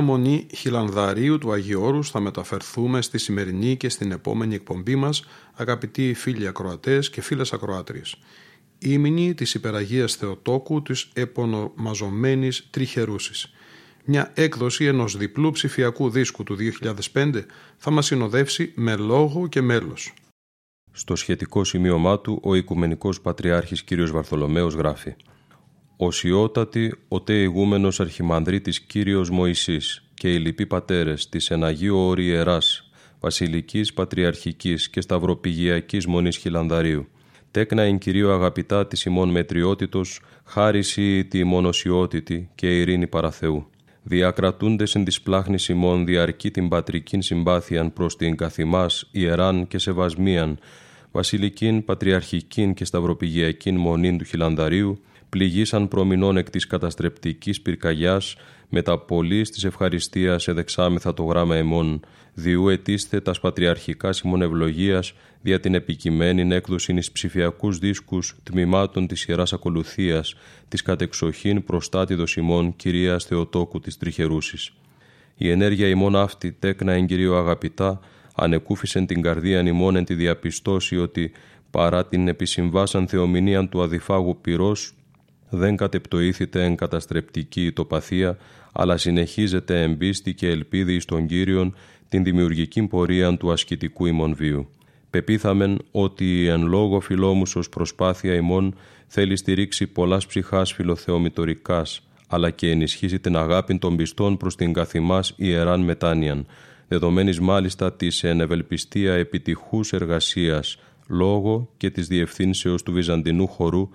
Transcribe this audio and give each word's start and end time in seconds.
Ιερά 0.00 0.12
Μονή 0.12 0.46
Χιλανδαρίου 0.54 1.38
του 1.38 1.52
Αγίου 1.52 1.82
Όρους 1.82 2.10
θα 2.10 2.20
μεταφερθούμε 2.20 3.02
στη 3.02 3.18
σημερινή 3.18 3.76
και 3.76 3.88
στην 3.88 4.12
επόμενη 4.12 4.54
εκπομπή 4.54 4.96
μας, 4.96 5.24
αγαπητοί 5.54 6.14
φίλοι 6.14 6.46
ακροατές 6.46 7.10
και 7.10 7.20
φίλες 7.20 7.52
ακροάτριες. 7.52 8.16
Ήμινη 8.78 9.34
της 9.34 9.54
Υπεραγίας 9.54 10.14
Θεοτόκου 10.14 10.82
της 10.82 11.08
επωνομαζομένης 11.12 12.66
Τριχερούσης. 12.70 13.52
Μια 14.04 14.30
έκδοση 14.34 14.84
ενός 14.84 15.16
διπλού 15.16 15.50
ψηφιακού 15.50 16.10
δίσκου 16.10 16.42
του 16.42 16.56
2005 17.12 17.46
θα 17.76 17.90
μας 17.90 18.06
συνοδεύσει 18.06 18.72
με 18.74 18.96
λόγο 18.96 19.48
και 19.48 19.60
μέλος. 19.60 20.14
Στο 20.92 21.16
σχετικό 21.16 21.64
σημείωμά 21.64 22.20
του, 22.20 22.40
ο 22.42 22.54
Οικουμενικός 22.54 23.20
Πατριάρχης 23.20 23.84
κ. 23.84 23.94
Βαρθολομαίος 23.94 24.74
γράφει 24.74 25.14
«Οσιότατη 26.02 26.94
ο 27.08 27.20
τε 27.20 27.32
ηγούμενος 27.32 28.00
αρχιμανδρίτης 28.00 28.80
Κύριος 28.80 29.30
Μωυσής 29.30 30.04
και 30.14 30.32
οι 30.32 30.38
λοιποί 30.38 30.66
πατέρες 30.66 31.28
της 31.28 31.50
εν 31.50 31.64
Αγίου 31.64 31.98
Όρη 31.98 32.24
Ιεράς, 32.24 32.90
Βασιλικής 33.20 33.92
Πατριαρχικής 33.92 34.90
και 34.90 35.00
Σταυροπηγιακής 35.00 36.06
Μονής 36.06 36.36
Χιλανδαρίου, 36.36 37.08
τέκνα 37.50 37.82
εν 37.82 37.98
Κυρίω 37.98 38.32
αγαπητά 38.32 38.86
της 38.86 39.04
ημών 39.04 39.30
μετριότητος, 39.30 40.20
χάριση 40.44 41.24
τη 41.24 41.44
μονοσιότητη 41.44 42.50
και 42.54 42.78
ειρήνη 42.78 43.06
παραθεού 43.06 43.66
διακρατούντες 44.02 44.94
εν 44.94 45.04
της 45.04 45.20
πλάχνης 45.20 45.68
ημών 45.68 46.04
διαρκεί 46.06 46.50
την 46.50 46.68
πατρικήν 46.68 47.22
συμπάθειαν 47.22 47.92
προς 47.92 48.16
την 48.16 48.36
καθημάς 48.36 49.08
ιεράν 49.10 49.66
και 49.66 49.78
σεβασμίαν, 49.78 50.58
βασιλικήν, 51.12 51.84
πατριαρχικήν 51.84 52.74
και 52.74 52.84
σταυροπηγιακήν 52.84 53.76
μονήν 53.76 54.18
του 54.18 54.24
Χιλανδαρίου, 54.24 55.00
πληγήσαν 55.30 55.88
προμηνών 55.88 56.36
εκ 56.36 56.50
της 56.50 56.66
καταστρεπτικής 56.66 57.60
πυρκαγιάς, 57.60 58.36
με 58.68 58.82
τα 58.82 58.98
πολλής 58.98 59.50
της 59.50 59.64
ευχαριστίας 59.64 60.48
εδεξάμεθα 60.48 61.14
το 61.14 61.22
γράμμα 61.22 61.56
εμών, 61.56 62.00
διού 62.34 62.68
ετίστε 62.68 63.20
τας 63.20 63.40
πατριαρχικά 63.40 64.10
ημών 64.24 64.42
ευλογίας, 64.42 65.12
δια 65.42 65.60
την 65.60 65.74
επικειμένη 65.74 66.54
έκδοση 66.54 66.92
εις 66.92 67.12
ψηφιακούς 67.12 67.78
δίσκους 67.78 68.36
τμήματων 68.42 69.06
της 69.06 69.24
Ιεράς 69.24 69.52
Ακολουθίας, 69.52 70.34
της 70.68 70.82
κατεξοχήν 70.82 71.64
προστάτηδος 71.64 72.36
ημών 72.36 72.76
Κυρίας 72.76 73.24
Θεοτόκου 73.24 73.80
της 73.80 73.96
Τριχερούσης. 73.96 74.72
Η 75.36 75.50
ενέργεια 75.50 75.88
ημών 75.88 76.16
αυτή 76.16 76.52
τέκνα 76.52 76.92
εν 76.92 77.06
Κυρίω 77.06 77.36
αγαπητά, 77.36 78.00
ανεκούφισεν 78.34 79.06
την 79.06 79.22
καρδίαν 79.22 79.66
ημών 79.66 79.96
εν 79.96 80.04
τη 80.04 80.14
διαπιστώση 80.14 80.96
ότι 80.96 81.32
παρά 81.70 82.06
την 82.06 82.28
επισυμβάσαν 82.28 83.08
θεομηνίαν 83.08 83.68
του 83.68 83.82
αδιφάγου 83.82 84.38
πυρός, 84.40 84.94
δεν 85.50 85.76
κατεπτοήθητε 85.76 86.64
εν 86.64 86.76
καταστρεπτική 86.76 87.64
ητοπαθία, 87.64 88.36
αλλά 88.72 88.96
συνεχίζεται 88.96 89.82
εμπίστη 89.82 90.34
και 90.34 90.48
ελπίδη 90.48 90.94
εις 90.94 91.04
τον 91.04 91.26
Κύριον 91.26 91.74
την 92.08 92.24
δημιουργική 92.24 92.82
πορεία 92.82 93.36
του 93.36 93.52
ασκητικού 93.52 94.06
ημών 94.06 94.34
βίου. 94.34 94.68
Πεπίθαμεν 95.10 95.78
ότι 95.90 96.46
εν 96.46 96.66
λόγω 96.66 97.00
φιλόμουσος 97.00 97.68
προσπάθεια 97.68 98.34
ημών 98.34 98.74
θέλει 99.06 99.36
στηρίξει 99.36 99.86
πολλάς 99.86 100.26
ψυχάς 100.26 100.72
φιλοθεομητορικάς, 100.72 102.02
αλλά 102.28 102.50
και 102.50 102.70
ενισχύσει 102.70 103.20
την 103.20 103.36
αγάπη 103.36 103.78
των 103.78 103.96
πιστών 103.96 104.36
προς 104.36 104.56
την 104.56 104.72
καθημάς 104.72 105.34
ιεράν 105.36 105.80
μετάνοιαν, 105.80 106.46
δεδομένης 106.88 107.40
μάλιστα 107.40 107.92
της 107.92 108.24
ενευελπιστία 108.24 109.14
επιτυχούς 109.14 109.92
εργασίας, 109.92 110.78
λόγω 111.08 111.70
και 111.76 111.90
της 111.90 112.06
διευθύνσεως 112.06 112.82
του 112.82 112.92
Βυζαντινού 112.92 113.46
χορού 113.46 113.88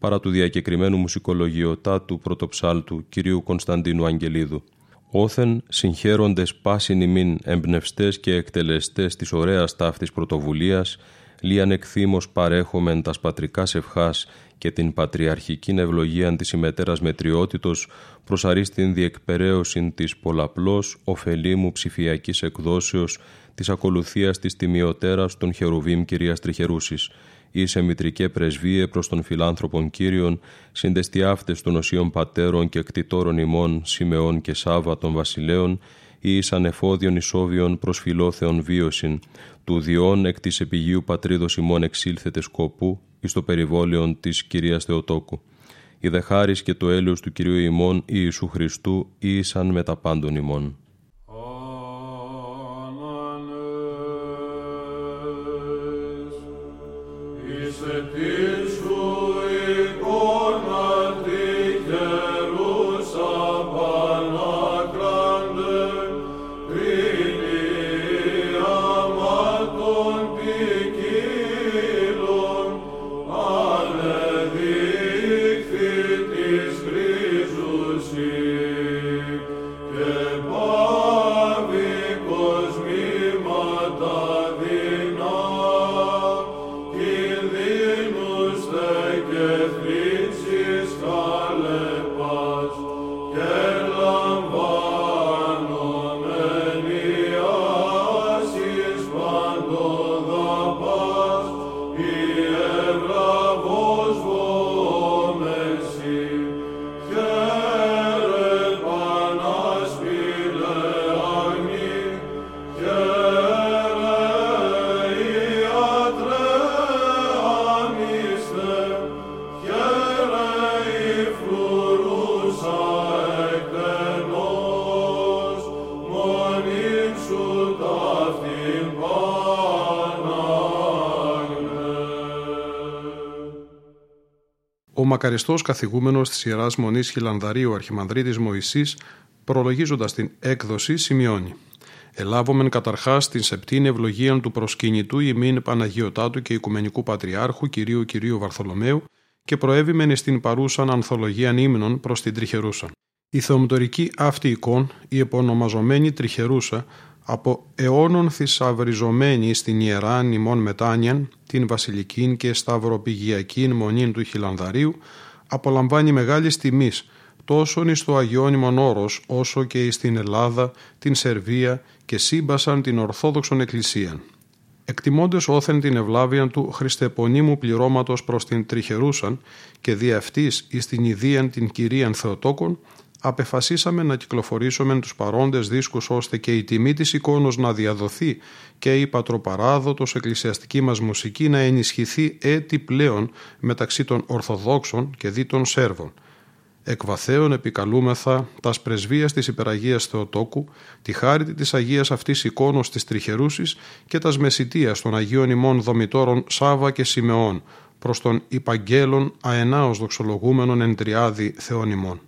παρά 0.00 0.20
του 0.20 0.30
διακεκριμένου 0.30 0.96
μουσικολογιωτά 0.96 2.02
του 2.02 2.18
πρωτοψάλτου 2.18 3.04
κυρίου 3.08 3.42
Κωνσταντίνου 3.42 4.06
Αγγελίδου. 4.06 4.62
Όθεν 5.10 5.62
συγχαίροντες 5.68 6.54
πάσιν 6.54 7.00
ημίν 7.00 7.38
εμπνευστές 7.44 8.20
και 8.20 8.34
εκτελεστές 8.34 9.16
της 9.16 9.32
ωραίας 9.32 9.76
ταύτης 9.76 10.12
πρωτοβουλίας, 10.12 10.98
λίαν 11.40 11.70
εκθήμως 11.70 12.28
παρέχομεν 12.28 13.02
τας 13.02 13.20
πατρικάς 13.20 13.74
ευχάς 13.74 14.26
και 14.58 14.70
την 14.70 14.92
πατριαρχική 14.92 15.70
ευλογία 15.70 16.36
της 16.36 16.50
ημετέρας 16.50 17.00
μετριότητος 17.00 17.88
προς 18.24 18.44
αρίστην 18.44 18.94
διεκπαιρέωσιν 18.94 19.94
της 19.94 20.16
πολλαπλώς 20.16 20.96
ωφελήμου 21.04 21.72
ψηφιακής 21.72 22.42
εκδόσεως 22.42 23.18
της 23.54 23.68
ακολουθίας 23.68 24.38
της 24.38 24.56
τιμιωτέρας 24.56 25.36
των 25.36 25.52
Χερουβίμ 25.52 26.04
κυρίας 26.04 26.40
Τριχερούσης, 26.40 27.10
είσαι 27.50 27.80
μητρικέ 27.80 28.28
πρεσβείε 28.28 28.86
προς 28.86 29.08
τον 29.08 29.22
φιλάνθρωπον 29.22 29.90
Κύριον, 29.90 30.40
συντεστιάφτες 30.72 31.62
των 31.62 31.76
οσίων 31.76 32.10
πατέρων 32.10 32.68
και 32.68 32.82
κτητόρων 32.82 33.38
ημών, 33.38 33.82
Σιμεών 33.84 34.40
και 34.40 34.54
Σάβα 34.54 34.98
των 34.98 35.12
βασιλέων, 35.12 35.80
ή 36.20 36.36
εις 36.36 36.52
ανεφόδιον 36.52 37.16
ισόβιον 37.16 37.78
προς 37.78 37.98
φιλόθεον 37.98 38.62
βίωσιν, 38.62 39.20
του 39.64 39.80
διών 39.80 40.26
εκ 40.26 40.40
της 40.40 40.60
επιγείου 40.60 41.04
πατρίδος 41.04 41.56
ημών 41.56 41.82
εξήλθετε 41.82 42.40
σκοπού, 42.40 43.00
εις 43.20 43.32
το 43.32 43.42
περιβόλαιον 43.42 44.20
της 44.20 44.44
Κυρίας 44.44 44.84
Θεοτόκου. 44.84 45.40
Η 46.00 46.08
δε 46.08 46.20
και 46.62 46.74
το 46.74 46.90
έλεος 46.90 47.20
του 47.20 47.32
Κυρίου 47.32 47.56
ημών 47.56 48.02
Ιησού 48.06 48.48
Χριστού 48.48 49.10
ήσαν 49.18 49.66
με 49.66 49.82
τα 49.82 49.96
πάντων 49.96 50.36
ημών. 50.36 50.76
Você 57.80 58.49
μακαριστός 135.22 135.62
καθηγούμενος 135.62 136.28
της 136.28 136.44
Ιεράς 136.44 136.76
Μονής 136.76 137.10
Χιλανδαρίου 137.10 137.74
Αρχιμανδρίτης 137.74 138.38
Μωυσής 138.38 138.96
Προλογίζοντας 139.44 140.14
την 140.14 140.30
έκδοση 140.38 140.96
σημειώνει 140.96 141.54
Ελάβομεν 142.14 142.68
καταρχάς 142.68 143.28
την 143.28 143.42
σεπτήν 143.42 143.86
ευλογία 143.86 144.40
του 144.40 144.50
προσκυνητού 144.50 145.18
ημίν 145.18 145.62
Παναγιωτάτου 145.62 146.42
και 146.42 146.54
Οικουμενικού 146.54 147.02
Πατριάρχου 147.02 147.66
κυρίου 147.66 148.04
κυρίου 148.04 148.38
Βαρθολομαίου 148.38 149.02
και 149.44 149.56
προέβημεν 149.56 150.16
στην 150.16 150.40
παρούσαν 150.40 150.90
ανθολογία 150.90 151.54
ύμνων 151.56 152.00
προς 152.00 152.22
την 152.22 152.34
Τριχερούσα. 152.34 152.90
Η 153.30 153.40
θεομητορική 153.40 154.12
αυτή 154.16 154.48
εικόν, 154.48 154.90
η 155.08 155.18
επωνομαζομένη 155.18 156.12
Τριχερούσα, 156.12 156.86
από 157.24 157.66
αιώνων 157.74 158.30
θησαυριζομένη 158.30 159.54
στην 159.54 159.80
ιερά 159.80 160.22
νημών 160.22 160.58
μετάνιαν, 160.58 161.28
την 161.50 161.66
βασιλική 161.66 162.36
και 162.36 162.52
σταυροπηγιακή 162.52 163.68
μονή 163.68 164.10
του 164.10 164.22
Χιλανδαρίου, 164.22 164.94
απολαμβάνει 165.46 166.12
μεγάλης 166.12 166.56
τιμής 166.56 167.08
τόσο 167.44 167.82
εις 167.88 168.04
το 168.04 168.16
Αγιώνυμον 168.16 168.78
Όρος, 168.78 169.22
όσο 169.26 169.64
και 169.64 169.90
στην 169.90 170.16
Ελλάδα, 170.16 170.72
την 170.98 171.14
Σερβία 171.14 171.82
και 172.04 172.18
σύμπασαν 172.18 172.82
την 172.82 172.98
Ορθόδοξον 172.98 173.60
Εκκλησίαν. 173.60 174.20
Εκτιμώντες 174.84 175.48
όθεν 175.48 175.80
την 175.80 175.96
ευλάβεια 175.96 176.48
του 176.48 176.70
χριστεπονίμου 176.70 177.58
πληρώματος 177.58 178.24
προς 178.24 178.44
την 178.44 178.66
Τριχερούσαν 178.66 179.40
και 179.80 179.94
δι' 179.94 180.12
αυτής 180.12 180.66
εις 180.68 180.86
την 180.86 181.04
Ιδίαν 181.04 181.50
την 181.50 181.70
Κυρίαν 181.70 182.14
Θεοτόκον, 182.14 182.78
απεφασίσαμε 183.20 184.02
να 184.02 184.16
κυκλοφορήσουμε 184.16 185.00
τους 185.00 185.14
παρόντες 185.14 185.68
δίσκους 185.68 186.10
ώστε 186.10 186.36
και 186.36 186.56
η 186.56 186.64
τιμή 186.64 186.92
της 186.92 187.12
εικόνος 187.12 187.56
να 187.56 187.72
διαδοθεί 187.72 188.38
και 188.78 189.00
η 189.00 189.06
πατροπαράδοτος 189.06 190.14
εκκλησιαστική 190.14 190.80
μας 190.80 191.00
μουσική 191.00 191.48
να 191.48 191.58
ενισχυθεί 191.58 192.38
έτη 192.40 192.78
πλέον 192.78 193.30
μεταξύ 193.60 194.04
των 194.04 194.22
Ορθοδόξων 194.26 195.14
και 195.16 195.28
δι 195.28 195.44
των 195.44 195.64
Σέρβων. 195.64 196.12
Εκβαθέων 196.84 197.52
επικαλούμεθα 197.52 198.48
τας 198.62 198.80
πρεσβείας 198.80 199.32
της 199.32 199.46
υπεραγίας 199.46 200.06
Θεοτόκου, 200.06 200.68
τη 201.02 201.12
χάρη 201.12 201.54
της 201.54 201.74
Αγίας 201.74 202.10
αυτής 202.10 202.44
εικόνος 202.44 202.90
της 202.90 203.04
Τριχερούσης 203.04 203.76
και 204.06 204.18
τας 204.18 204.38
μεσητείας 204.38 205.00
των 205.00 205.16
Αγίων 205.16 205.50
ημών 205.50 205.82
δομητόρων 205.82 206.44
Σάβα 206.48 206.90
και 206.90 207.04
Σιμεών, 207.04 207.62
προς 207.98 208.20
τον 208.20 208.42
υπαγγέλων 208.48 209.32
αενάως 209.40 209.98
δοξολογούμενων 209.98 210.80
εν 210.80 210.94
τριάδι 210.94 211.54
Θεών 211.58 211.90
ημών. 211.90 212.20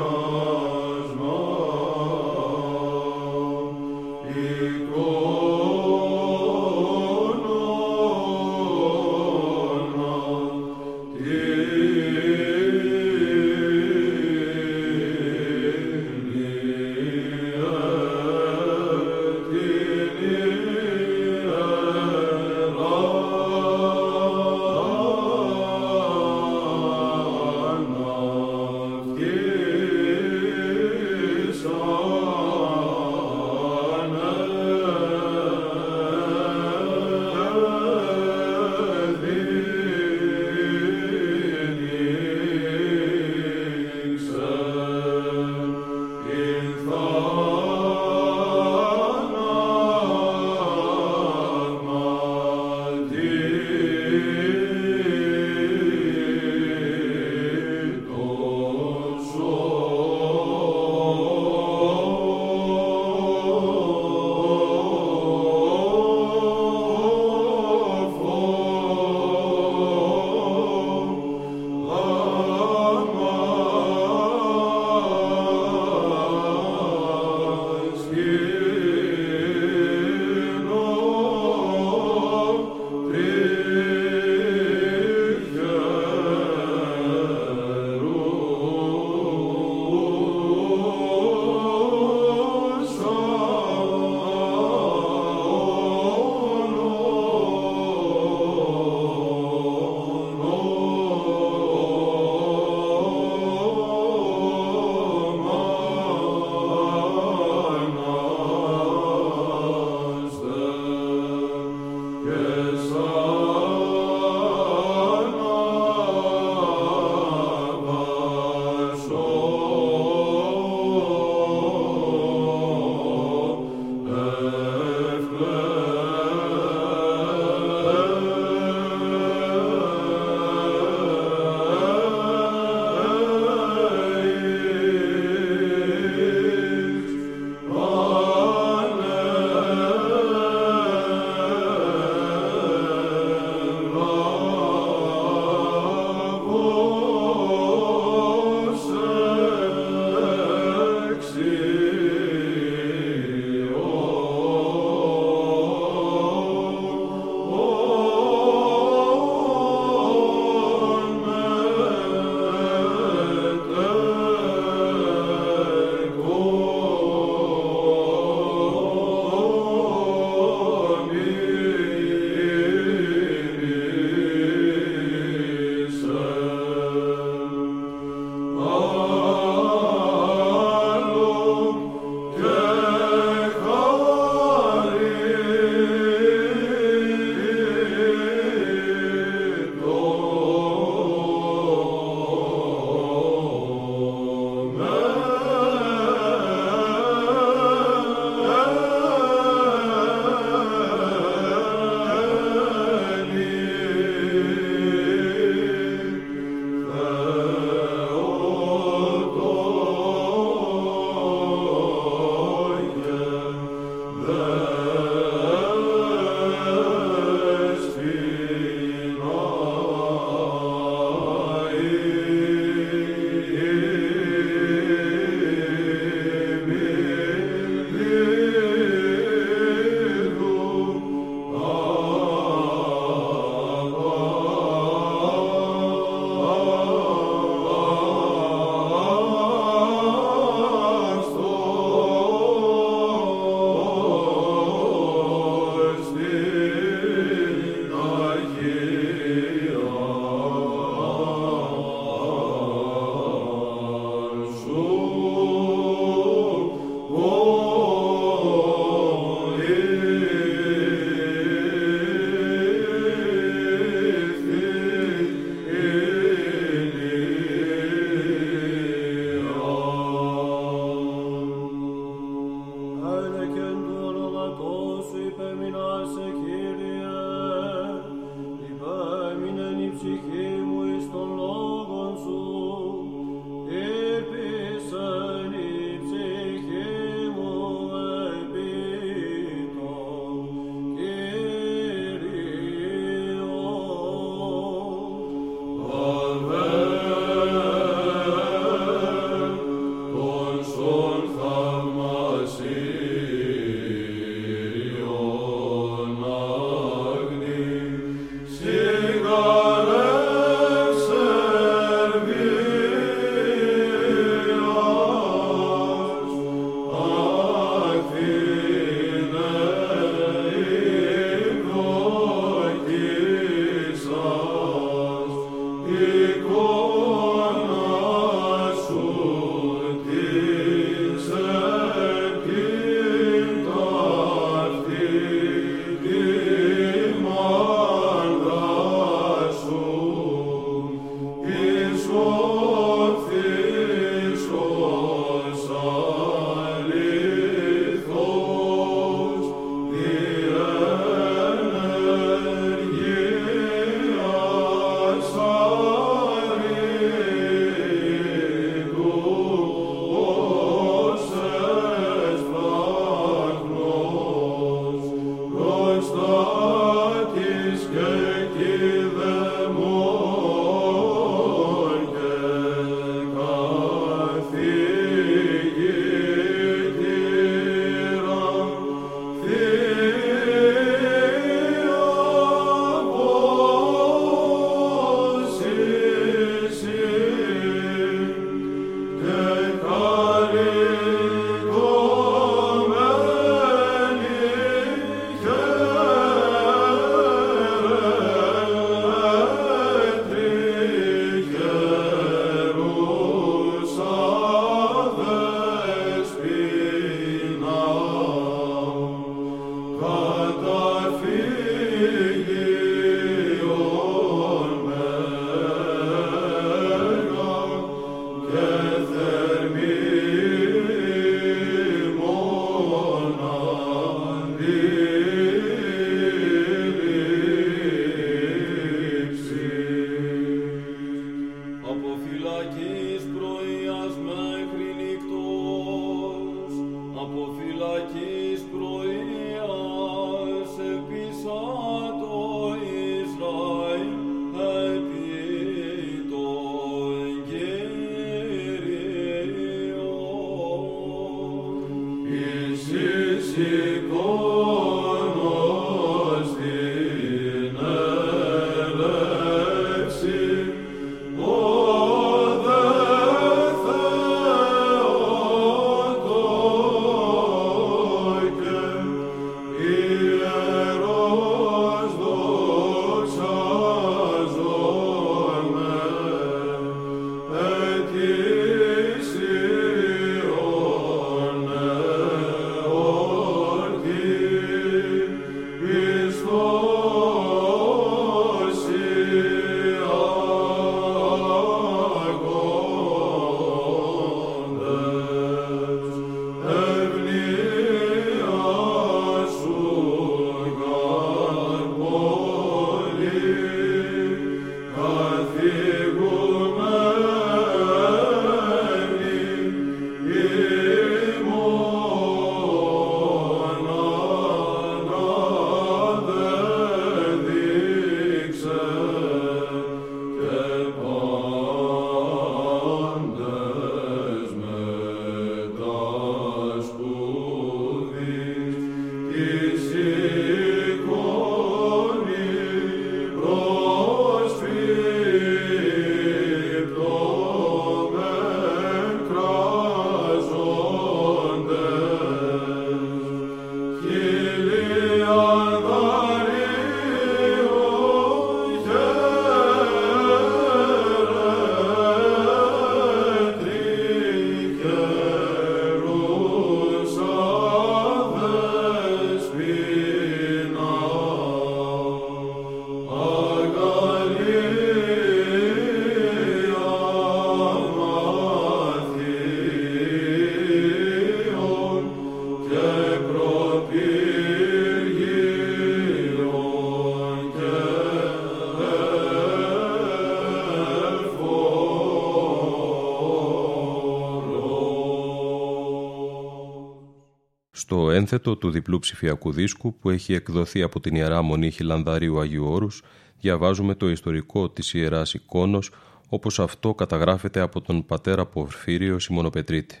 Ένθετο 588.26 588.56
του 588.56 588.70
διπλού 588.70 588.98
ψηφιακού 588.98 589.52
δίσκου 589.52 589.94
που 589.94 590.10
έχει 590.10 590.34
εκδοθεί 590.34 590.82
από 590.82 591.00
την 591.00 591.14
Ιερά 591.14 591.42
Μονή 591.42 591.70
Χιλανδαρίου 591.70 592.40
Αγίου 592.40 592.64
Όρους 592.64 593.02
διαβάζουμε 593.40 593.94
το 593.94 594.08
ιστορικό 594.10 594.68
της 594.68 594.94
Ιεράς 594.94 595.34
Εικόνος 595.34 595.90
όπως 596.28 596.58
αυτό 596.58 596.94
καταγράφεται 596.94 597.60
από 597.60 597.80
τον 597.80 598.06
πατέρα 598.06 598.46
Πορφύριο 598.46 599.18
Σιμωνοπετρίτη. 599.18 600.00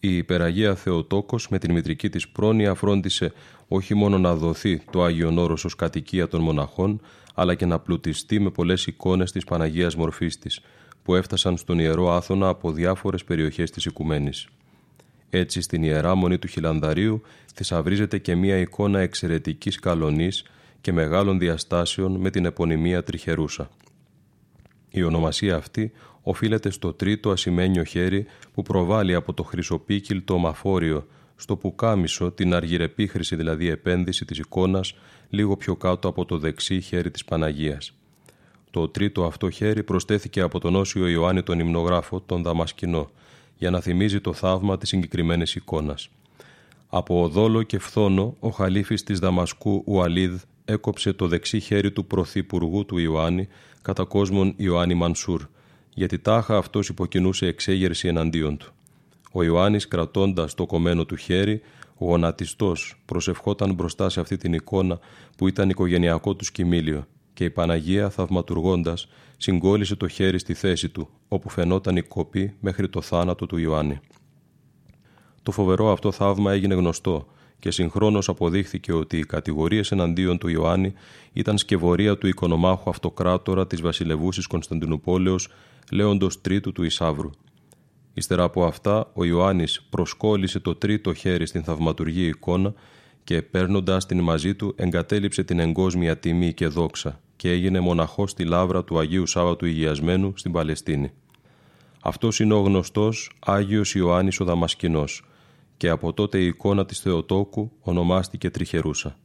Η 0.00 0.16
υπεραγία 0.16 0.74
Θεοτόκος 0.74 1.48
με 1.48 1.58
την 1.58 1.72
μητρική 1.72 2.08
της 2.08 2.28
πρόνοια 2.28 2.74
φρόντισε 2.74 3.32
όχι 3.68 3.94
μόνο 3.94 4.18
να 4.18 4.34
δοθεί 4.34 4.82
το 4.90 5.02
Άγιον 5.02 5.38
Όρος 5.38 5.64
ως 5.64 5.76
κατοικία 5.76 6.28
των 6.28 6.40
μοναχών 6.40 7.00
αλλά 7.34 7.54
και 7.54 7.66
να 7.66 7.78
πλουτιστεί 7.78 8.40
με 8.40 8.50
πολλές 8.50 8.86
εικόνες 8.86 9.32
της 9.32 9.44
Παναγίας 9.44 9.96
Μορφής 9.96 10.38
της 10.38 10.60
που 11.02 11.14
έφτασαν 11.14 11.56
στον 11.56 11.78
Ιερό 11.78 12.10
Άθωνα 12.10 12.48
από 12.48 12.72
διάφορες 12.72 13.24
περιοχές 13.24 13.70
της 13.70 13.84
Οικουμένης. 13.84 14.48
Έτσι 15.38 15.60
στην 15.60 15.82
Ιερά 15.82 16.14
Μονή 16.14 16.38
του 16.38 16.46
Χιλανδαρίου 16.46 17.22
θησαυρίζεται 17.54 18.18
και 18.18 18.34
μία 18.34 18.56
εικόνα 18.56 18.98
εξαιρετικής 19.00 19.78
καλονής 19.78 20.44
και 20.80 20.92
μεγάλων 20.92 21.38
διαστάσεων 21.38 22.16
με 22.16 22.30
την 22.30 22.44
επωνυμία 22.44 23.02
Τριχερούσα. 23.02 23.70
Η 24.90 25.02
ονομασία 25.02 25.56
αυτή 25.56 25.92
οφείλεται 26.22 26.70
στο 26.70 26.92
τρίτο 26.92 27.30
ασημένιο 27.30 27.84
χέρι 27.84 28.26
που 28.54 28.62
προβάλλει 28.62 29.14
από 29.14 29.32
το 29.32 29.42
χρυσοπίκυλτο 29.42 30.38
μαφόριο 30.38 31.06
στο 31.36 31.56
πουκάμισο 31.56 32.30
την 32.30 32.54
αργυρεπίχρηση 32.54 33.36
δηλαδή 33.36 33.68
επένδυση 33.68 34.24
της 34.24 34.38
εικόνας 34.38 34.94
λίγο 35.28 35.56
πιο 35.56 35.76
κάτω 35.76 36.08
από 36.08 36.24
το 36.24 36.38
δεξί 36.38 36.80
χέρι 36.80 37.10
της 37.10 37.24
Παναγίας. 37.24 37.92
Το 38.70 38.88
τρίτο 38.88 39.24
αυτό 39.24 39.50
χέρι 39.50 39.82
προστέθηκε 39.82 40.40
από 40.40 40.60
τον 40.60 40.76
Όσιο 40.76 41.06
Ιωάννη 41.08 41.42
τον 41.42 41.58
Υμνογράφο, 41.58 42.20
τον 42.20 42.42
Δαμασκηνό, 42.42 43.10
για 43.58 43.70
να 43.70 43.80
θυμίζει 43.80 44.20
το 44.20 44.32
θαύμα 44.32 44.78
της 44.78 44.88
συγκεκριμένης 44.88 45.54
εικόνας. 45.54 46.08
Από 46.88 47.22
οδόλο 47.22 47.62
και 47.62 47.78
φθόνο, 47.78 48.36
ο 48.40 48.48
χαλίφης 48.48 49.02
της 49.02 49.18
Δαμασκού 49.18 49.82
Ουαλίδ 49.86 50.42
έκοψε 50.64 51.12
το 51.12 51.28
δεξί 51.28 51.60
χέρι 51.60 51.92
του 51.92 52.06
πρωθυπουργού 52.06 52.84
του 52.84 52.98
Ιωάννη 52.98 53.48
κατά 53.82 54.04
κόσμον 54.04 54.54
Ιωάννη 54.56 54.94
Μανσούρ, 54.94 55.42
γιατί 55.94 56.18
τάχα 56.18 56.56
αυτός 56.56 56.88
υποκινούσε 56.88 57.46
εξέγερση 57.46 58.08
εναντίον 58.08 58.56
του. 58.56 58.72
Ο 59.32 59.42
Ιωάννης 59.42 59.88
κρατώντας 59.88 60.54
το 60.54 60.66
κομμένο 60.66 61.04
του 61.04 61.16
χέρι, 61.16 61.60
γονατιστός, 61.98 63.00
προσευχόταν 63.04 63.74
μπροστά 63.74 64.08
σε 64.08 64.20
αυτή 64.20 64.36
την 64.36 64.52
εικόνα 64.52 64.98
που 65.36 65.48
ήταν 65.48 65.68
οικογενειακό 65.68 66.34
του 66.34 66.44
σκημήλιο 66.44 67.06
και 67.36 67.44
η 67.44 67.50
Παναγία 67.50 68.10
θαυματουργώντας 68.10 69.08
συγκόλλησε 69.36 69.96
το 69.96 70.08
χέρι 70.08 70.38
στη 70.38 70.54
θέση 70.54 70.88
του, 70.88 71.08
όπου 71.28 71.48
φαινόταν 71.48 71.96
η 71.96 72.02
κοπή 72.02 72.54
μέχρι 72.60 72.88
το 72.88 73.00
θάνατο 73.00 73.46
του 73.46 73.56
Ιωάννη. 73.56 74.00
Το 75.42 75.50
φοβερό 75.50 75.92
αυτό 75.92 76.12
θαύμα 76.12 76.52
έγινε 76.52 76.74
γνωστό 76.74 77.26
και 77.58 77.70
συγχρόνως 77.70 78.28
αποδείχθηκε 78.28 78.92
ότι 78.92 79.18
οι 79.18 79.24
κατηγορίες 79.24 79.92
εναντίον 79.92 80.38
του 80.38 80.48
Ιωάννη 80.48 80.92
ήταν 81.32 81.58
σκευωρία 81.58 82.18
του 82.18 82.26
οικονομάχου 82.26 82.90
αυτοκράτορα 82.90 83.66
της 83.66 83.80
βασιλευούσης 83.80 84.46
Κωνσταντινούπολεως 84.46 85.48
Λέοντος 85.92 86.40
Τρίτου 86.40 86.72
του 86.72 86.82
Ισάβρου. 86.82 87.30
Ύστερα 88.14 88.42
από 88.42 88.64
αυτά, 88.64 89.10
ο 89.14 89.24
Ιωάννης 89.24 89.82
προσκόλλησε 89.90 90.60
το 90.60 90.74
τρίτο 90.74 91.14
χέρι 91.14 91.46
στην 91.46 91.64
θαυματουργή 91.64 92.26
εικόνα 92.26 92.74
και 93.26 93.42
παίρνοντας 93.42 94.06
την 94.06 94.20
μαζί 94.20 94.54
του 94.54 94.74
εγκατέλειψε 94.76 95.44
την 95.44 95.58
εγκόσμια 95.58 96.18
τιμή 96.18 96.52
και 96.52 96.66
δόξα 96.66 97.20
και 97.36 97.50
έγινε 97.50 97.80
μοναχός 97.80 98.30
στη 98.30 98.44
λάβρα 98.44 98.84
του 98.84 98.98
Αγίου 98.98 99.26
Σάββατου 99.26 99.66
Υγειασμένου 99.66 100.32
στην 100.36 100.52
Παλαιστίνη. 100.52 101.12
Αυτός 102.02 102.40
είναι 102.40 102.54
ο 102.54 102.60
γνωστός 102.60 103.30
Άγιος 103.38 103.94
Ιωάννης 103.94 104.40
ο 104.40 104.44
Δαμασκηνός 104.44 105.24
και 105.76 105.88
από 105.88 106.12
τότε 106.12 106.38
η 106.38 106.46
εικόνα 106.46 106.86
της 106.86 107.00
Θεοτόκου 107.00 107.72
ονομάστηκε 107.80 108.50
Τριχερούσα. 108.50 109.16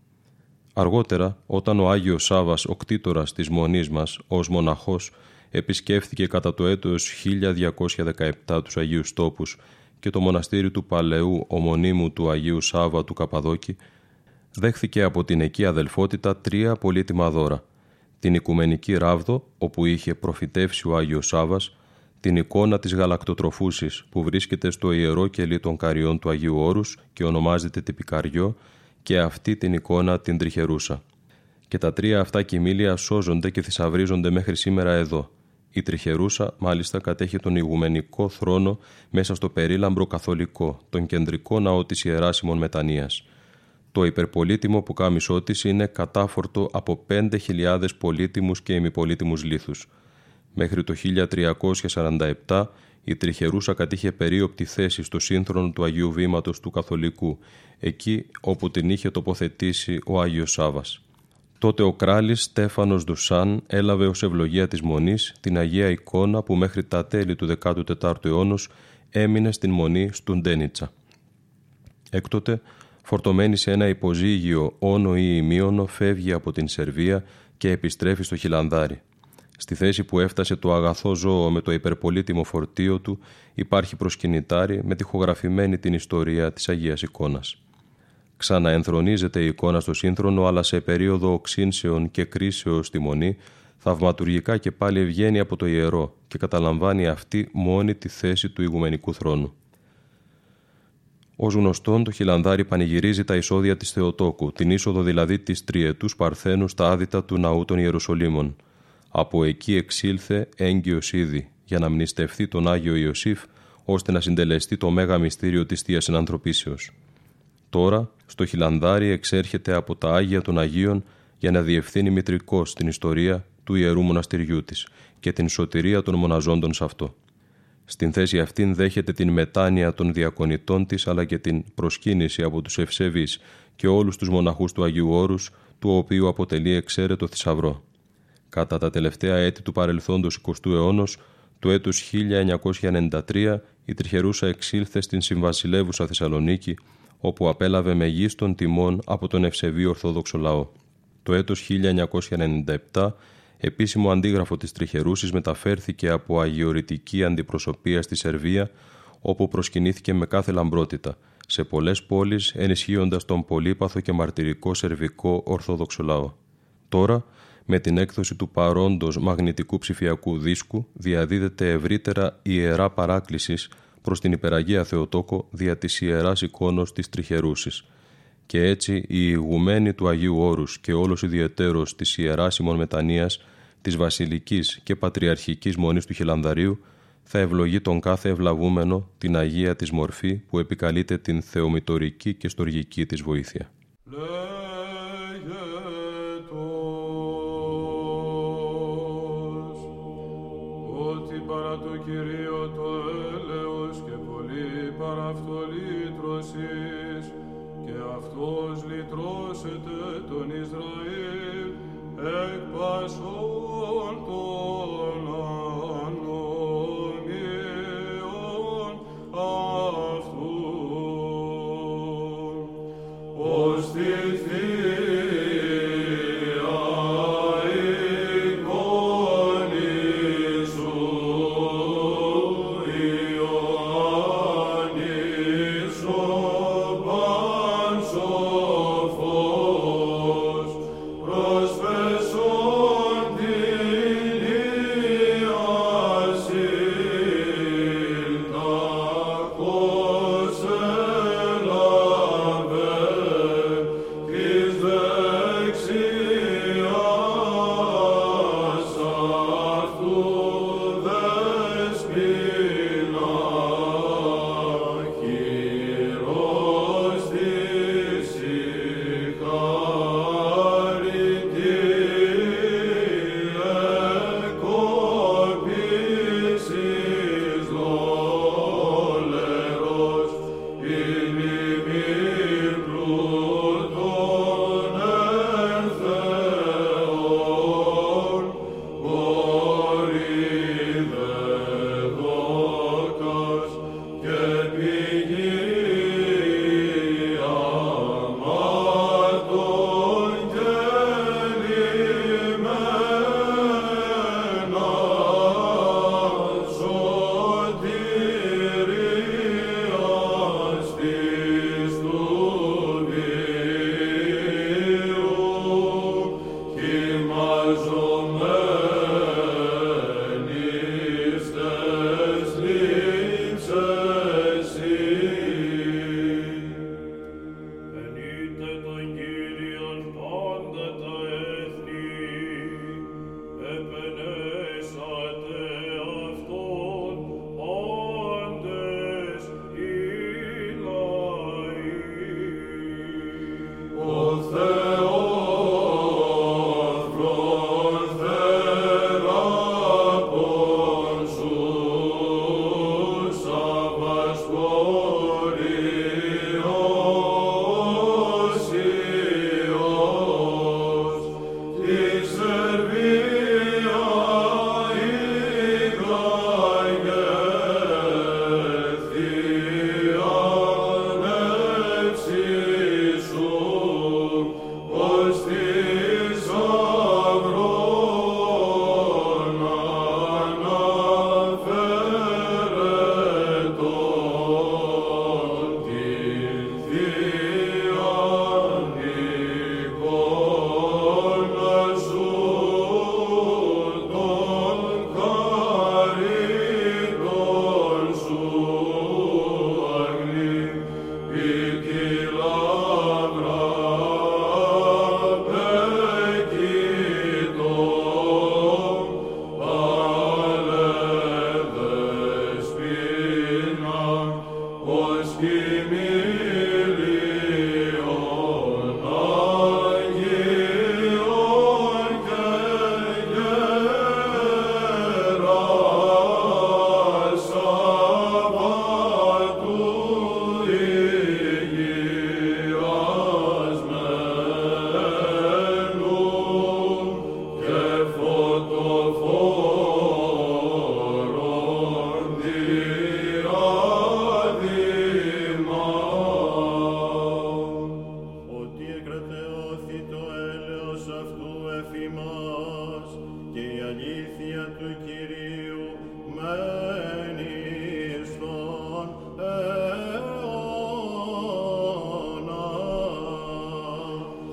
Αργότερα, 0.74 1.38
όταν 1.46 1.80
ο 1.80 1.90
Άγιος 1.90 2.24
Σάβας, 2.24 2.66
ο 2.66 2.76
κτήτορας 2.76 3.34
της 3.34 3.50
Μονής 3.50 3.90
μας, 3.90 4.20
ως 4.28 4.50
μοναχός, 4.50 5.12
επισκέφθηκε 5.50 6.28
κατά 6.28 6.54
το 6.54 6.66
έτος 6.66 7.10
1217 7.10 8.62
τους 8.64 8.78
Αγίους 8.78 9.14
Τόπους 9.14 9.58
και 10.02 10.10
το 10.10 10.20
μοναστήρι 10.20 10.72
του 10.72 10.86
Παλαιού 10.86 11.46
ομονίμου 11.48 12.12
του 12.12 12.30
Αγίου 12.30 12.62
Σάβα 12.62 13.04
του 13.04 13.14
Καπαδόκη, 13.14 13.76
δέχθηκε 14.54 15.04
από 15.04 15.24
την 15.24 15.42
εκεί 15.42 15.66
αδελφότητα 15.66 16.38
τρία 16.38 16.76
πολύτιμα 16.76 17.30
δώρα. 17.30 17.64
Την 18.20 18.34
Οικουμενική 18.34 18.94
Ράβδο, 18.94 19.48
όπου 19.58 19.86
είχε 19.86 20.16
προφητεύσει 20.16 20.88
ο 20.88 20.98
Άγιος 20.98 21.28
Σάβας, 21.28 21.78
την 22.20 22.36
εικόνα 22.36 22.80
της 22.80 22.96
γαλακτοτροφούσης 22.96 24.06
που 24.10 24.24
βρίσκεται 24.24 24.72
στο 24.72 24.92
ιερό 24.92 25.28
κελί 25.28 25.60
των 25.60 25.78
Καριών 25.78 26.20
του 26.20 26.30
Αγίου 26.30 26.58
Όρους 26.58 26.98
και 27.14 27.24
ονομάζεται 27.24 27.82
τυπικαριό 27.82 28.56
και 29.04 29.20
αυτή 29.20 29.56
την 29.56 29.74
εικόνα 29.74 30.20
την 30.20 30.38
τριχερούσα. 30.38 31.04
Και 31.68 31.78
τα 31.78 31.94
τρία 31.94 32.20
αυτά 32.20 32.42
κοιμήλια 32.44 32.96
σώζονται 32.96 33.50
και 33.50 33.62
θησαυρίζονται 33.62 34.32
μέχρι 34.32 34.56
σήμερα 34.56 34.92
εδώ. 34.94 35.30
Η 35.72 35.82
τριχερούσα 35.82 36.54
μάλιστα 36.58 37.00
κατέχει 37.00 37.38
τον 37.38 37.56
ηγουμενικό 37.56 38.30
θρόνο 38.30 38.80
μέσα 39.10 39.36
στο 39.36 39.50
περίλαμπρο 39.50 40.08
καθολικό, 40.08 40.80
τον 40.90 41.06
κεντρικό 41.06 41.60
ναό 41.60 41.86
της 41.86 42.04
Ιεράσιμων 42.04 42.58
Μετανοίας. 42.58 43.26
Το 43.92 44.04
υπερπολίτιμο 44.04 44.82
που 44.82 44.94
κάμισό 44.94 45.42
της 45.42 45.64
είναι 45.64 45.86
κατάφορτο 45.86 46.70
από 46.72 47.06
5.000 47.08 47.86
πολύτιμους 47.98 48.62
και 48.62 48.74
ημιπολίτιμους 48.74 49.44
λίθους. 49.44 49.88
Μέχρι 50.54 50.84
το 50.84 50.94
1347 52.48 52.72
η 53.04 53.16
Τριχερούσα 53.16 53.74
κατήχε 53.74 54.12
περίοπτη 54.12 54.66
θέση 54.66 55.04
στο 55.04 55.20
σύνθρονο 55.20 55.72
του 55.72 55.84
Αγίου 55.84 56.12
Βήματος 56.12 56.60
του 56.60 56.72
Καθολικού, 56.72 57.40
εκεί 57.80 58.26
όπου 58.42 58.72
την 58.72 58.90
είχε 58.90 59.10
τοποθετήσει 59.10 60.00
ο 60.06 60.22
Άγιος 60.22 60.52
Σάβας. 60.52 61.02
Τότε 61.62 61.84
ο 61.84 61.94
κράλης 61.94 62.44
Στέφανος 62.44 63.04
Δουσάν 63.04 63.64
έλαβε 63.68 64.08
ως 64.08 64.24
ευλογία 64.24 64.68
της 64.68 64.82
Μονής 64.82 65.36
την 65.40 65.58
Αγία 65.58 65.90
εικόνα 65.90 66.44
που 66.44 66.56
μέχρι 66.56 66.84
τα 66.84 67.06
τέλη 67.06 67.36
του 67.36 67.58
14ου 67.64 68.26
αιώνα 68.26 68.56
έμεινε 69.10 69.52
στην 69.52 69.72
Μονή 69.72 70.10
Στουντένιτσα. 70.14 70.92
Έκτοτε, 72.10 72.62
φορτωμένη 73.04 73.56
σε 73.56 73.72
ένα 73.72 73.88
υποζύγιο 73.88 74.76
όνο 74.80 75.18
ή 75.18 75.34
ημίωνο, 75.36 75.86
φεύγει 75.86 76.32
από 76.32 76.52
την 76.52 76.68
Σερβία 76.68 77.24
και 77.58 77.72
επιστρέφει 77.72 78.24
στο 78.24 78.36
Χιλανδάρι. 78.36 79.02
Στη 79.58 79.76
θέση 79.76 80.04
που 80.04 80.20
έφτασε 80.20 80.56
το 80.56 80.74
αγαθό 80.74 81.16
ζώο 81.16 81.50
με 81.50 81.62
το 81.62 81.72
υπερπολίτιμο 81.72 82.44
φορτίο 82.44 83.00
του 83.00 83.20
υπάρχει 83.54 83.96
προσκυνητάρι 83.96 84.84
με 84.84 84.96
τυχογραφημένη 84.96 85.78
την 85.78 85.94
ιστορία 85.94 86.54
της 86.54 86.70
Αγίας 86.70 87.02
Εικόνας. 87.02 87.62
Ξαναενθρονίζεται 88.42 89.42
η 89.42 89.46
εικόνα 89.46 89.80
στο 89.80 89.94
σύνθρονο 89.94 90.46
αλλά 90.46 90.64
σε 90.64 90.80
περίοδο 90.82 91.34
οξύνσεων 91.34 92.12
και 92.12 92.24
κρίσεως 92.24 92.88
στη 92.88 93.00
μονή 93.00 93.38
θαυματουργικά 93.78 94.58
και 94.58 94.72
πάλι 94.72 95.00
ευγαίνει 95.00 95.40
από 95.40 95.56
το 95.56 95.66
ιερό 95.66 96.16
και 96.28 96.38
καταλαμβάνει 96.38 97.08
αυτή 97.08 97.50
μόνη 97.52 97.96
τη 97.96 98.10
θέση 98.10 98.50
του 98.50 98.62
ηγουμενικού 98.62 99.14
θρόνου. 99.14 99.54
Ω 101.36 101.48
γνωστόν, 101.48 102.04
το 102.04 102.12
χιλανδάρι 102.12 102.66
πανηγυρίζει 102.66 103.24
τα 103.24 103.36
εισόδια 103.36 103.78
της 103.78 103.92
Θεοτόκου, 103.92 104.52
την 104.52 104.72
είσοδο 104.72 105.02
δηλαδή 105.02 105.40
της 105.40 105.64
τριετούς 105.64 106.16
Παρθένου 106.16 106.68
στα 106.68 106.90
άδυτα 106.90 107.24
του 107.24 107.38
ναού 107.38 107.66
των 107.66 107.78
Ιεροσολύμων. 107.78 108.56
Από 109.10 109.44
εκεί 109.44 109.76
εξήλθε 109.76 110.50
έγκυος 110.56 111.14
ήδη, 111.14 111.50
για 111.66 111.80
να 111.80 111.90
μνηστευτεί 111.90 112.48
τον 112.48 112.68
Άγιο 112.68 112.96
Ιωσήφ, 112.96 113.44
ώστε 113.86 114.12
να 114.12 114.22
συντελεστεί 114.22 114.78
το 114.78 114.90
μέγα 114.90 115.18
μυστήριο 115.18 115.66
της 115.66 115.82
θείας 115.82 116.08
Ενανθρωπίσεω. 116.08 116.76
Τώρα, 117.72 118.12
στο 118.26 118.46
χιλανδάρι 118.46 119.10
εξέρχεται 119.10 119.74
από 119.74 119.96
τα 119.96 120.16
Άγια 120.16 120.42
των 120.42 120.60
Αγίων 120.60 121.04
για 121.38 121.52
να 121.52 121.62
διευθύνει 121.62 122.10
μητρικό 122.10 122.62
την 122.62 122.88
ιστορία 122.88 123.46
του 123.64 123.76
Ιερού 123.76 124.02
Μοναστηριού 124.02 124.64
της 124.64 124.88
και 125.20 125.32
την 125.32 125.50
σωτηρία 125.50 126.02
των 126.02 126.16
μοναζόντων 126.16 126.74
σε 126.74 126.84
αυτό. 126.84 127.16
Στην 127.86 128.14
θέση 128.14 128.40
αυτήν 128.40 128.76
δέχεται 128.76 129.14
την 129.14 129.30
μετάνοια 129.30 129.94
των 129.94 130.14
διακονητών 130.14 130.86
της 130.86 131.08
αλλά 131.08 131.26
και 131.26 131.38
την 131.38 131.64
προσκύνηση 131.76 132.44
από 132.44 132.62
τους 132.62 132.78
ευσεβείς 132.78 133.40
και 133.76 133.88
όλους 133.88 134.18
τους 134.18 134.30
μοναχούς 134.30 134.72
του 134.72 134.84
Αγίου 134.84 135.12
Όρους, 135.12 135.52
του 135.80 135.90
οποίου 135.90 136.28
αποτελεί 136.28 136.72
εξαίρετο 136.72 137.28
θησαυρό. 137.28 137.84
Κατά 138.50 138.78
τα 138.78 138.90
τελευταία 138.90 139.36
έτη 139.36 139.62
του 139.62 139.72
παρελθόντος 139.72 140.42
20ου 140.48 140.72
αιώνος, 140.72 141.18
το 141.60 141.72
έτος 141.72 142.12
1993, 142.12 143.62
η 143.86 143.94
Τριχερούσα 143.94 144.48
εξήλθε 144.48 145.02
στην 145.02 145.22
Συμβασιλεύουσα 145.22 146.08
Θεσσαλονίκη, 146.08 146.76
όπου 147.22 147.50
απέλαβε 147.50 147.94
μεγίστων 147.94 148.56
τιμών 148.56 149.02
από 149.06 149.28
τον 149.28 149.44
ευσεβή 149.44 149.86
Ορθόδοξο 149.86 150.38
λαό. 150.38 150.68
Το 151.24 151.34
έτος 151.34 151.70
1997 152.94 153.12
επίσημο 153.58 154.12
αντίγραφο 154.12 154.58
της 154.58 154.72
Τριχερούσης 154.72 155.32
μεταφέρθηκε 155.32 156.10
από 156.10 156.40
αγιορητική 156.40 157.24
αντιπροσωπεία 157.24 158.02
στη 158.02 158.16
Σερβία, 158.16 158.70
όπου 159.22 159.48
προσκυνήθηκε 159.48 160.14
με 160.14 160.26
κάθε 160.26 160.52
λαμπρότητα, 160.52 161.18
σε 161.48 161.64
πολλές 161.64 162.04
πόλεις 162.04 162.54
ενισχύοντας 162.56 163.26
τον 163.26 163.46
πολύπαθο 163.46 164.00
και 164.00 164.12
μαρτυρικό 164.12 164.74
σερβικό 164.74 165.44
ορθόδοξο 165.46 166.04
λαό. 166.04 166.32
Τώρα, 166.90 167.26
με 167.66 167.80
την 167.80 167.98
έκδοση 167.98 168.36
του 168.36 168.50
παρόντος 168.50 169.18
μαγνητικού 169.18 169.78
ψηφιακού 169.78 170.38
δίσκου, 170.38 170.88
διαδίδεται 170.94 171.72
ευρύτερα 171.72 172.40
ιερά 172.42 172.90
παράκλησης 172.90 173.70
προς 174.02 174.20
την 174.20 174.32
υπεραγία 174.32 174.84
Θεοτόκο 174.84 175.48
δια 175.52 175.78
της 175.78 176.02
ιεράς 176.02 176.42
εικόνος 176.42 176.94
της 176.94 177.10
Τριχερούσης, 177.10 177.86
και 178.46 178.64
έτσι 178.64 178.96
η 178.96 179.06
ηγουμένη 179.08 179.94
του 179.94 180.08
Αγίου 180.08 180.38
Όρους 180.38 180.80
και 180.80 180.94
όλος 180.94 181.22
ιδιαιτέρως 181.22 181.96
της 181.96 182.18
Ιεράς 182.18 182.58
Ημών 182.58 182.76
Μετανοίας 182.76 183.44
της 183.82 183.96
βασιλικής 183.96 184.80
και 184.84 184.96
πατριαρχικής 184.96 185.76
μονής 185.76 186.06
του 186.06 186.14
Χιλανδαρίου 186.14 186.80
θα 187.24 187.40
ευλογεί 187.40 187.82
τον 187.82 188.00
κάθε 188.00 188.30
ευλαβούμενο 188.30 189.10
την 189.18 189.36
Αγία 189.38 189.76
της 189.76 189.92
μορφή 189.92 190.34
που 190.36 190.60
επικαλείται 190.60 191.18
την 191.18 191.42
θεομητορική 191.42 192.34
και 192.34 192.48
στοργική 192.48 193.06
της 193.06 193.22
βοήθεια. 193.22 193.72
ότι 201.12 201.36
παρά 201.48 201.78
το 201.78 201.98
Κυρίο 202.06 202.68
το 202.76 202.84
έλεος 202.84 203.20
και 203.20 203.21
πολύ 205.12 205.20
παρά 205.20 205.28
αυτό 205.28 205.60
λύτρωσης 205.74 207.24
και 207.86 207.96
αυτός 208.18 208.76
λυτρώσεται 208.90 210.00
τον 210.30 210.48
Ισραήλ 210.62 211.70
εκ 212.18 212.64
πασών 212.78 214.14
των 214.28 215.22
ανομίων 216.06 216.94
αυτού. 220.12 220.56
Ως 223.38 223.92
τη 223.92 224.10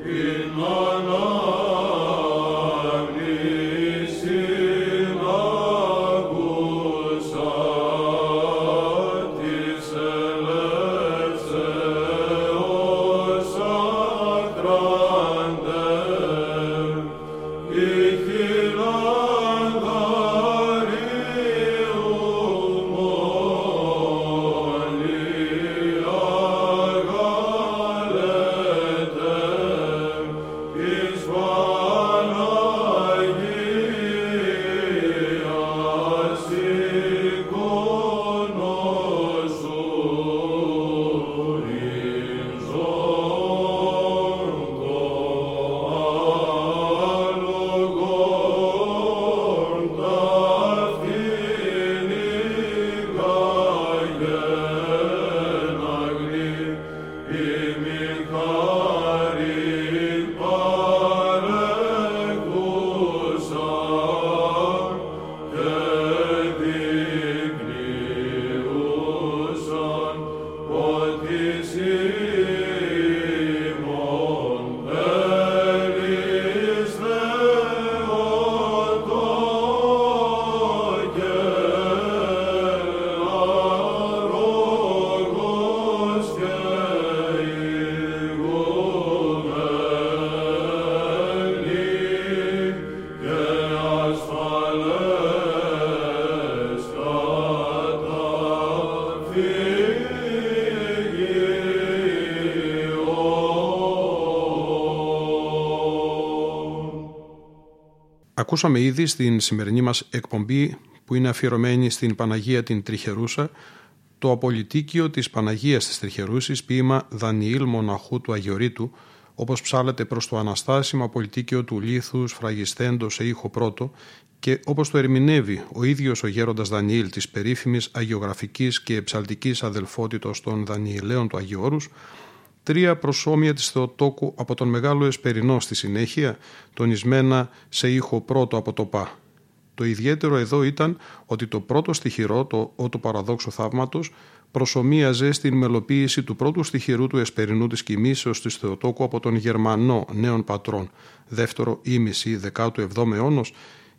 in 0.09 0.55
my 0.57 0.88
Ακούσαμε 108.51 108.81
ήδη 108.81 109.07
στην 109.07 109.41
σημερινή 109.41 109.81
μας 109.81 110.07
εκπομπή 110.11 110.77
που 111.05 111.15
είναι 111.15 111.29
αφιερωμένη 111.29 111.91
στην 111.91 112.15
Παναγία 112.15 112.63
την 112.63 112.83
Τριχερούσα 112.83 113.51
το 114.19 114.31
απολυτίκιο 114.31 115.11
της 115.11 115.31
Παναγίας 115.31 115.87
της 115.87 115.99
Τριχερούσης 115.99 116.65
ποίημα 116.65 117.07
Δανιήλ 117.11 117.65
Μοναχού 117.65 118.21
του 118.21 118.33
Αγιορείτου 118.33 118.91
όπως 119.35 119.63
ψάλεται 119.63 120.05
προς 120.05 120.29
το 120.29 120.39
αναστάσιμο 120.39 121.05
απολυτίκιο 121.05 121.65
του 121.65 121.81
λίθους 121.81 122.33
φραγιστέντος 122.33 123.15
σε 123.15 123.25
ήχο 123.25 123.49
πρώτο 123.49 123.91
και 124.39 124.61
όπως 124.65 124.91
το 124.91 124.99
ερμηνεύει 124.99 125.65
ο 125.73 125.85
ίδιος 125.85 126.23
ο 126.23 126.27
γέροντας 126.27 126.69
Δανιήλ 126.69 127.11
της 127.11 127.29
περίφημης 127.29 127.89
αγιογραφικής 127.93 128.83
και 128.83 129.03
ψαλτικής 129.03 129.63
αδελφότητος 129.63 130.41
των 130.41 130.67
Δανιηλαίων 130.67 131.29
του 131.29 131.37
Αγιώρους 131.37 131.89
τρία 132.69 132.97
προσώμια 132.97 133.55
της 133.55 133.71
Θεοτόκου 133.71 134.33
από 134.37 134.55
τον 134.55 134.69
Μεγάλο 134.69 135.07
Εσπερινό 135.07 135.61
στη 135.61 135.75
συνέχεια, 135.75 136.39
τονισμένα 136.75 137.49
σε 137.69 137.91
ήχο 137.91 138.21
πρώτο 138.21 138.57
από 138.57 138.73
το 138.73 138.85
ΠΑ. 138.85 139.19
Το 139.75 139.85
ιδιαίτερο 139.85 140.37
εδώ 140.37 140.63
ήταν 140.63 140.99
ότι 141.27 141.47
το 141.47 141.61
πρώτο 141.61 141.93
στοιχειρό, 141.93 142.45
το 142.45 142.73
«Ο 142.77 142.89
του 142.89 143.01
παραδόξου 143.01 143.51
θαύματος», 143.51 144.13
προσωμίαζε 144.51 145.33
στην 145.33 145.57
μελοποίηση 145.57 146.23
του 146.23 146.37
πρώτου 146.37 146.63
στοιχειρού 146.63 147.07
του 147.07 147.19
Εσπερινού 147.19 147.67
της 147.67 147.83
κοιμήσεως 147.83 148.43
της 148.43 148.57
Θεοτόκου 148.57 149.05
από 149.05 149.21
τον 149.21 149.35
Γερμανό 149.35 150.07
νέων 150.13 150.45
πατρών, 150.45 150.91
δεύτερο 151.29 151.79
ήμιση 151.83 152.41
17ου 152.55 153.13
αιώνος, 153.15 153.53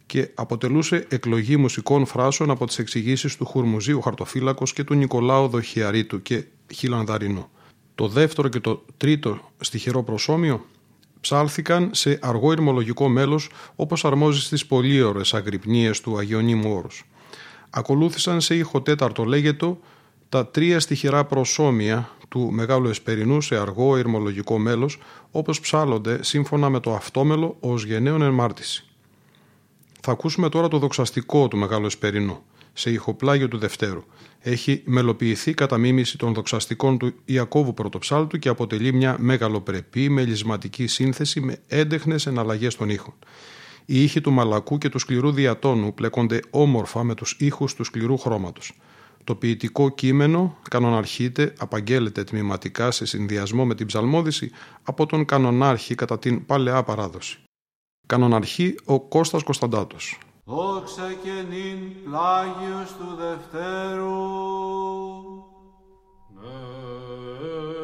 και 0.05 0.29
αποτελούσε 0.35 1.05
εκλογή 1.09 1.57
μουσικών 1.57 2.05
φράσεων 2.05 2.49
από 2.49 2.65
τις 2.65 2.79
εξηγήσεις 2.79 3.35
του 3.35 3.45
Χουρμουζίου 3.45 4.01
Χαρτοφύλακος 4.01 4.73
και 4.73 4.83
του 4.83 4.93
Νικολάου 4.93 5.47
Δοχιαρίτου 5.47 6.21
και 6.21 6.43
Χιλανδαρινού. 6.73 7.49
Το 7.99 8.07
δεύτερο 8.07 8.47
και 8.47 8.59
το 8.59 8.85
τρίτο 8.97 9.39
στοιχερό 9.59 10.03
προσώμιο 10.03 10.65
ψάλθηκαν 11.21 11.89
σε 11.93 12.19
αργό 12.21 12.51
ηρμολογικό 12.51 13.07
μέλος 13.07 13.49
όπως 13.75 14.05
αρμόζει 14.05 14.41
στις 14.41 14.65
πολύωρες 14.65 15.33
αγρυπνίες 15.33 16.01
του 16.01 16.17
Αγιονίμου 16.17 16.73
Όρους. 16.73 17.05
Ακολούθησαν 17.69 18.41
σε 18.41 18.55
ήχο 18.55 18.81
τέταρτο 18.81 19.23
λέγετο 19.23 19.79
τα 20.29 20.47
τρία 20.47 20.79
στοιχερά 20.79 21.25
προσώμια 21.25 22.09
του 22.29 22.51
Μεγάλου 22.51 22.89
Εσπερινού 22.89 23.41
σε 23.41 23.55
αργό 23.55 23.97
ηρμολογικό 23.97 24.57
μέλος 24.57 24.97
όπως 25.31 25.59
ψάλλονται 25.59 26.23
σύμφωνα 26.23 26.69
με 26.69 26.79
το 26.79 26.95
αυτόμελο 26.95 27.57
ως 27.59 27.85
γενναίων 27.85 28.21
ενμάρτηση. 28.21 28.85
Θα 30.01 30.11
ακούσουμε 30.11 30.49
τώρα 30.49 30.67
το 30.67 30.77
δοξαστικό 30.77 31.47
του 31.47 31.57
Μεγάλου 31.57 31.85
Εσπερινού 31.85 32.43
σε 32.73 32.91
ηχοπλάγιο 32.91 33.47
του 33.47 33.57
Δευτέρου. 33.57 34.03
Έχει 34.39 34.81
μελοποιηθεί 34.85 35.53
κατά 35.53 35.77
μίμηση 35.77 36.17
των 36.17 36.33
δοξαστικών 36.33 36.97
του 36.97 37.13
Ιακώβου 37.25 37.73
Πρωτοψάλτου 37.73 38.39
και 38.39 38.49
αποτελεί 38.49 38.93
μια 38.93 39.15
μεγαλοπρεπή 39.19 40.09
μελισματική 40.09 40.87
σύνθεση 40.87 41.41
με 41.41 41.57
έντεχνες 41.67 42.25
εναλλαγές 42.25 42.75
των 42.75 42.89
ήχων. 42.89 43.13
Οι 43.85 44.03
ήχοι 44.03 44.21
του 44.21 44.31
μαλακού 44.31 44.77
και 44.77 44.89
του 44.89 44.99
σκληρού 44.99 45.31
διατόνου 45.31 45.93
πλέκονται 45.93 46.39
όμορφα 46.49 47.03
με 47.03 47.15
τους 47.15 47.35
ήχους 47.39 47.73
του 47.73 47.83
σκληρού 47.83 48.17
χρώματος. 48.17 48.73
Το 49.23 49.35
ποιητικό 49.35 49.89
κείμενο 49.89 50.57
κανοναρχείται, 50.69 51.53
απαγγέλλεται 51.57 52.23
τμηματικά 52.23 52.91
σε 52.91 53.05
συνδυασμό 53.05 53.65
με 53.65 53.75
την 53.75 53.85
ψαλμόδηση 53.85 54.51
από 54.83 55.05
τον 55.05 55.25
κανονάρχη 55.25 55.95
κατά 55.95 56.19
την 56.19 56.45
παλαιά 56.45 56.83
παράδοση. 56.83 57.39
Κανοναρχή 58.07 58.75
ο 58.85 58.99
Κώστας 58.99 59.43
Κωνσταντάτος. 59.43 60.17
Δόξα 60.49 61.13
και 61.23 61.31
νυν 61.49 62.03
πλάγιος 62.03 62.95
του 62.97 63.15
Δευτέρου. 63.15 64.47
Oh 66.41 67.78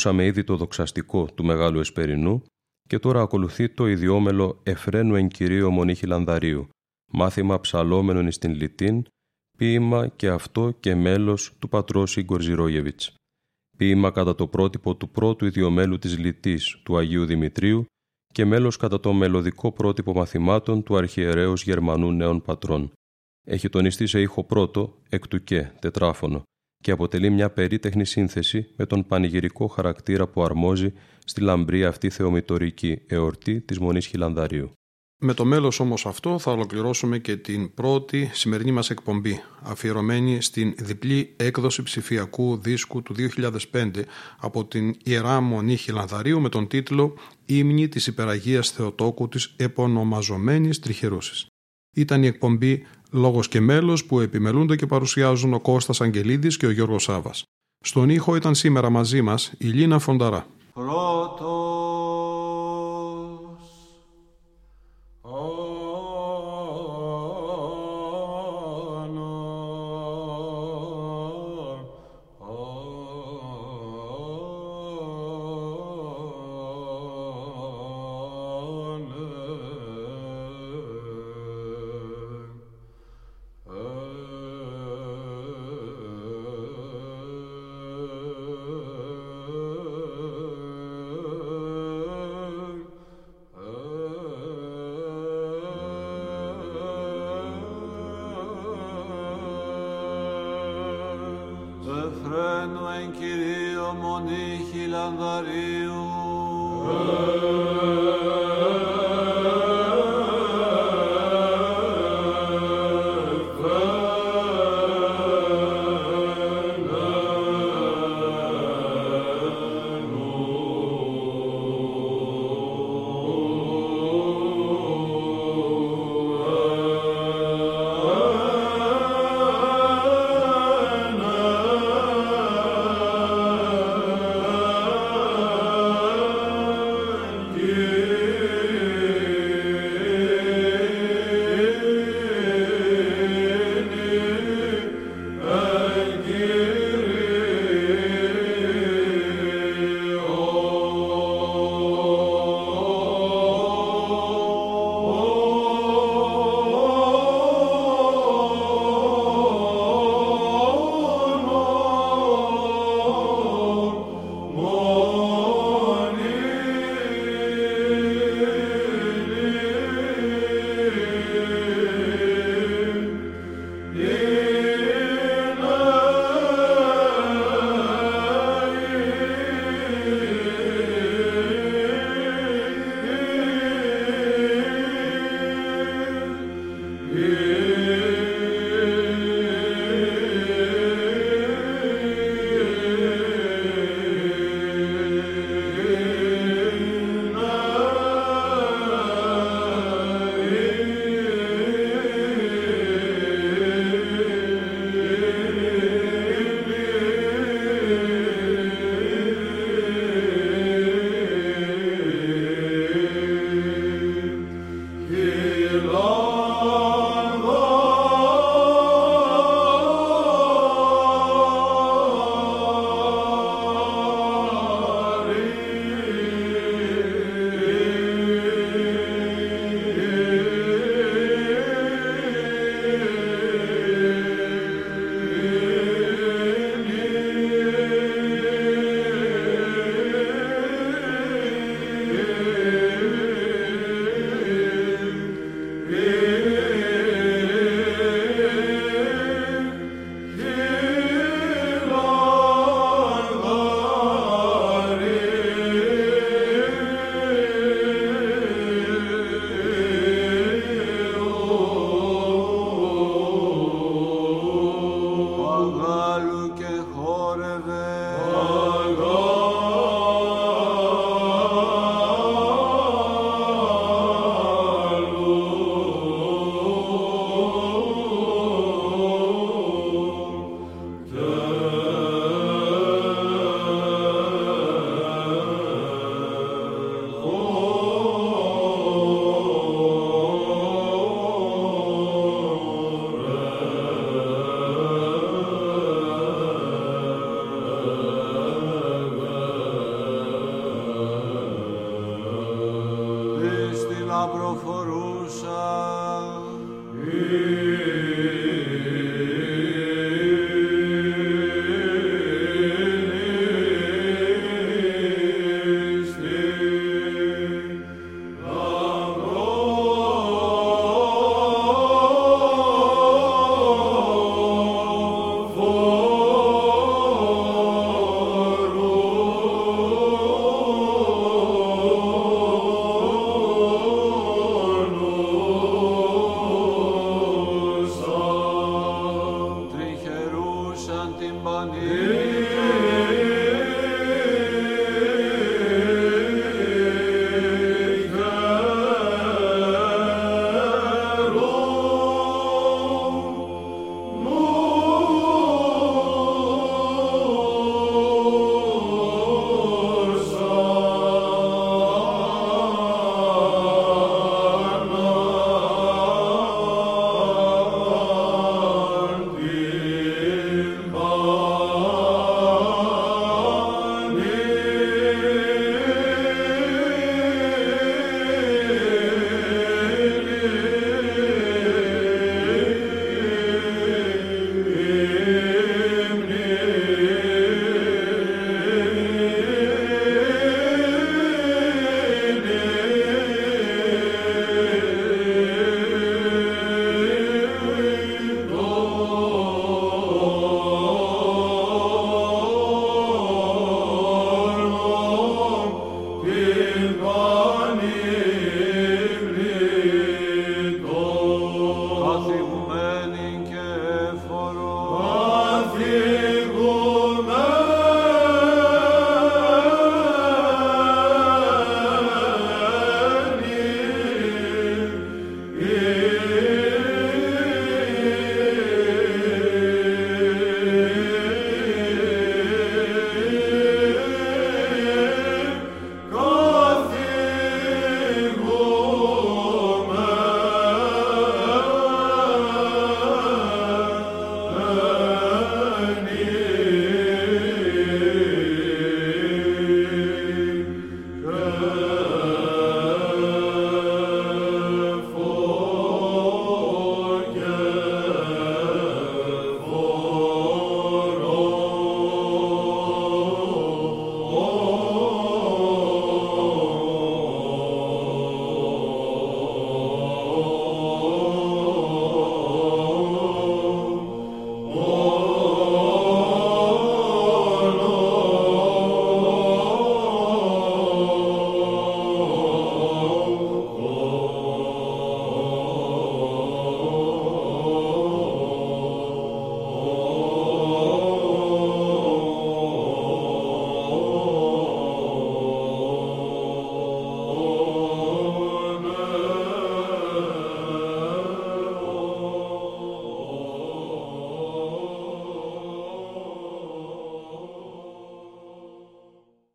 Ακούσαμε 0.00 0.24
ήδη 0.24 0.44
το 0.44 0.56
δοξαστικό 0.56 1.28
του 1.34 1.44
Μεγάλου 1.44 1.78
Εσπερινού 1.78 2.42
και 2.88 2.98
τώρα 2.98 3.20
ακολουθεί 3.20 3.68
το 3.68 3.86
ιδιόμελο 3.86 4.60
«Εφραίνου 4.62 5.14
εν 5.14 5.28
κυρίω 5.28 5.70
μονίχη 5.70 6.06
Λανδαρίου», 6.06 6.68
μάθημα 7.12 7.60
ψαλόμενων 7.60 8.26
εις 8.26 8.38
την 8.38 8.54
Λιτίν, 8.54 9.04
ποίημα 9.58 10.08
και 10.08 10.28
αυτό 10.28 10.70
και 10.80 10.94
μέλος 10.94 11.52
του 11.58 11.68
πατρός 11.68 12.16
Ιγκορ 12.16 12.40
Ζηρόγεβιτς. 12.40 13.14
Ποίημα 13.76 14.10
κατά 14.10 14.34
το 14.34 14.46
πρότυπο 14.46 14.96
του 14.96 15.08
πρώτου 15.08 15.46
ιδιομέλου 15.46 15.98
της 15.98 16.18
Λιτής 16.18 16.80
του 16.82 16.96
Αγίου 16.96 17.24
Δημητρίου 17.24 17.84
και 18.32 18.44
μέλος 18.44 18.76
κατά 18.76 19.00
το 19.00 19.12
μελωδικό 19.12 19.72
πρότυπο 19.72 20.12
μαθημάτων 20.12 20.82
του 20.82 20.96
αρχιερέως 20.96 21.62
Γερμανού 21.62 22.12
Νέων 22.12 22.42
Πατρών. 22.42 22.92
Έχει 23.46 23.68
τονιστεί 23.68 24.06
σε 24.06 24.20
ήχο 24.20 24.44
πρώτο, 24.44 24.98
εκ 25.08 25.28
του 25.28 25.44
και, 25.44 25.62
τετράφωνο, 25.80 26.42
και 26.80 26.90
αποτελεί 26.90 27.30
μια 27.30 27.50
περίτεχνη 27.50 28.04
σύνθεση 28.04 28.66
με 28.76 28.86
τον 28.86 29.06
πανηγυρικό 29.06 29.66
χαρακτήρα 29.66 30.26
που 30.26 30.42
αρμόζει 30.42 30.92
στη 31.24 31.40
λαμπρή 31.40 31.84
αυτή 31.84 32.10
θεομητορική 32.10 33.02
εορτή 33.06 33.60
της 33.60 33.78
Μονής 33.78 34.06
Χιλανδαρίου. 34.06 34.70
Με 35.22 35.34
το 35.34 35.44
μέλος 35.44 35.80
όμως 35.80 36.06
αυτό 36.06 36.38
θα 36.38 36.50
ολοκληρώσουμε 36.50 37.18
και 37.18 37.36
την 37.36 37.74
πρώτη 37.74 38.30
σημερινή 38.32 38.72
μας 38.72 38.90
εκπομπή, 38.90 39.42
αφιερωμένη 39.62 40.40
στην 40.40 40.74
διπλή 40.78 41.34
έκδοση 41.36 41.82
ψηφιακού 41.82 42.56
δίσκου 42.56 43.02
του 43.02 43.14
2005 43.72 43.90
από 44.40 44.64
την 44.64 44.94
Ιερά 45.04 45.40
Μονή 45.40 45.76
Χιλανδαρίου 45.76 46.40
με 46.40 46.48
τον 46.48 46.68
τίτλο 46.68 47.14
«Ήμνη 47.46 47.88
της 47.88 48.06
Υπεραγίας 48.06 48.70
Θεοτόκου 48.70 49.28
της 49.28 49.54
επωνομαζομένης 49.56 50.78
τριχερούσης». 50.78 51.46
Ήταν 51.96 52.22
η 52.22 52.26
εκπομπή 52.26 52.86
Λόγος 53.10 53.48
και 53.48 53.60
μέλος 53.60 54.04
που 54.04 54.20
επιμελούνται 54.20 54.76
και 54.76 54.86
παρουσιάζουν 54.86 55.54
ο 55.54 55.60
Κώστας 55.60 56.00
Αγγελίδης 56.00 56.56
και 56.56 56.66
ο 56.66 56.70
Γιώργος 56.70 57.02
Σάβας. 57.02 57.44
Στον 57.80 58.08
ήχο 58.08 58.36
ήταν 58.36 58.54
σήμερα 58.54 58.90
μαζί 58.90 59.22
μας 59.22 59.52
η 59.58 59.66
Λίνα 59.66 59.98
Φονταρά. 59.98 60.46
πρώτος. 60.74 62.19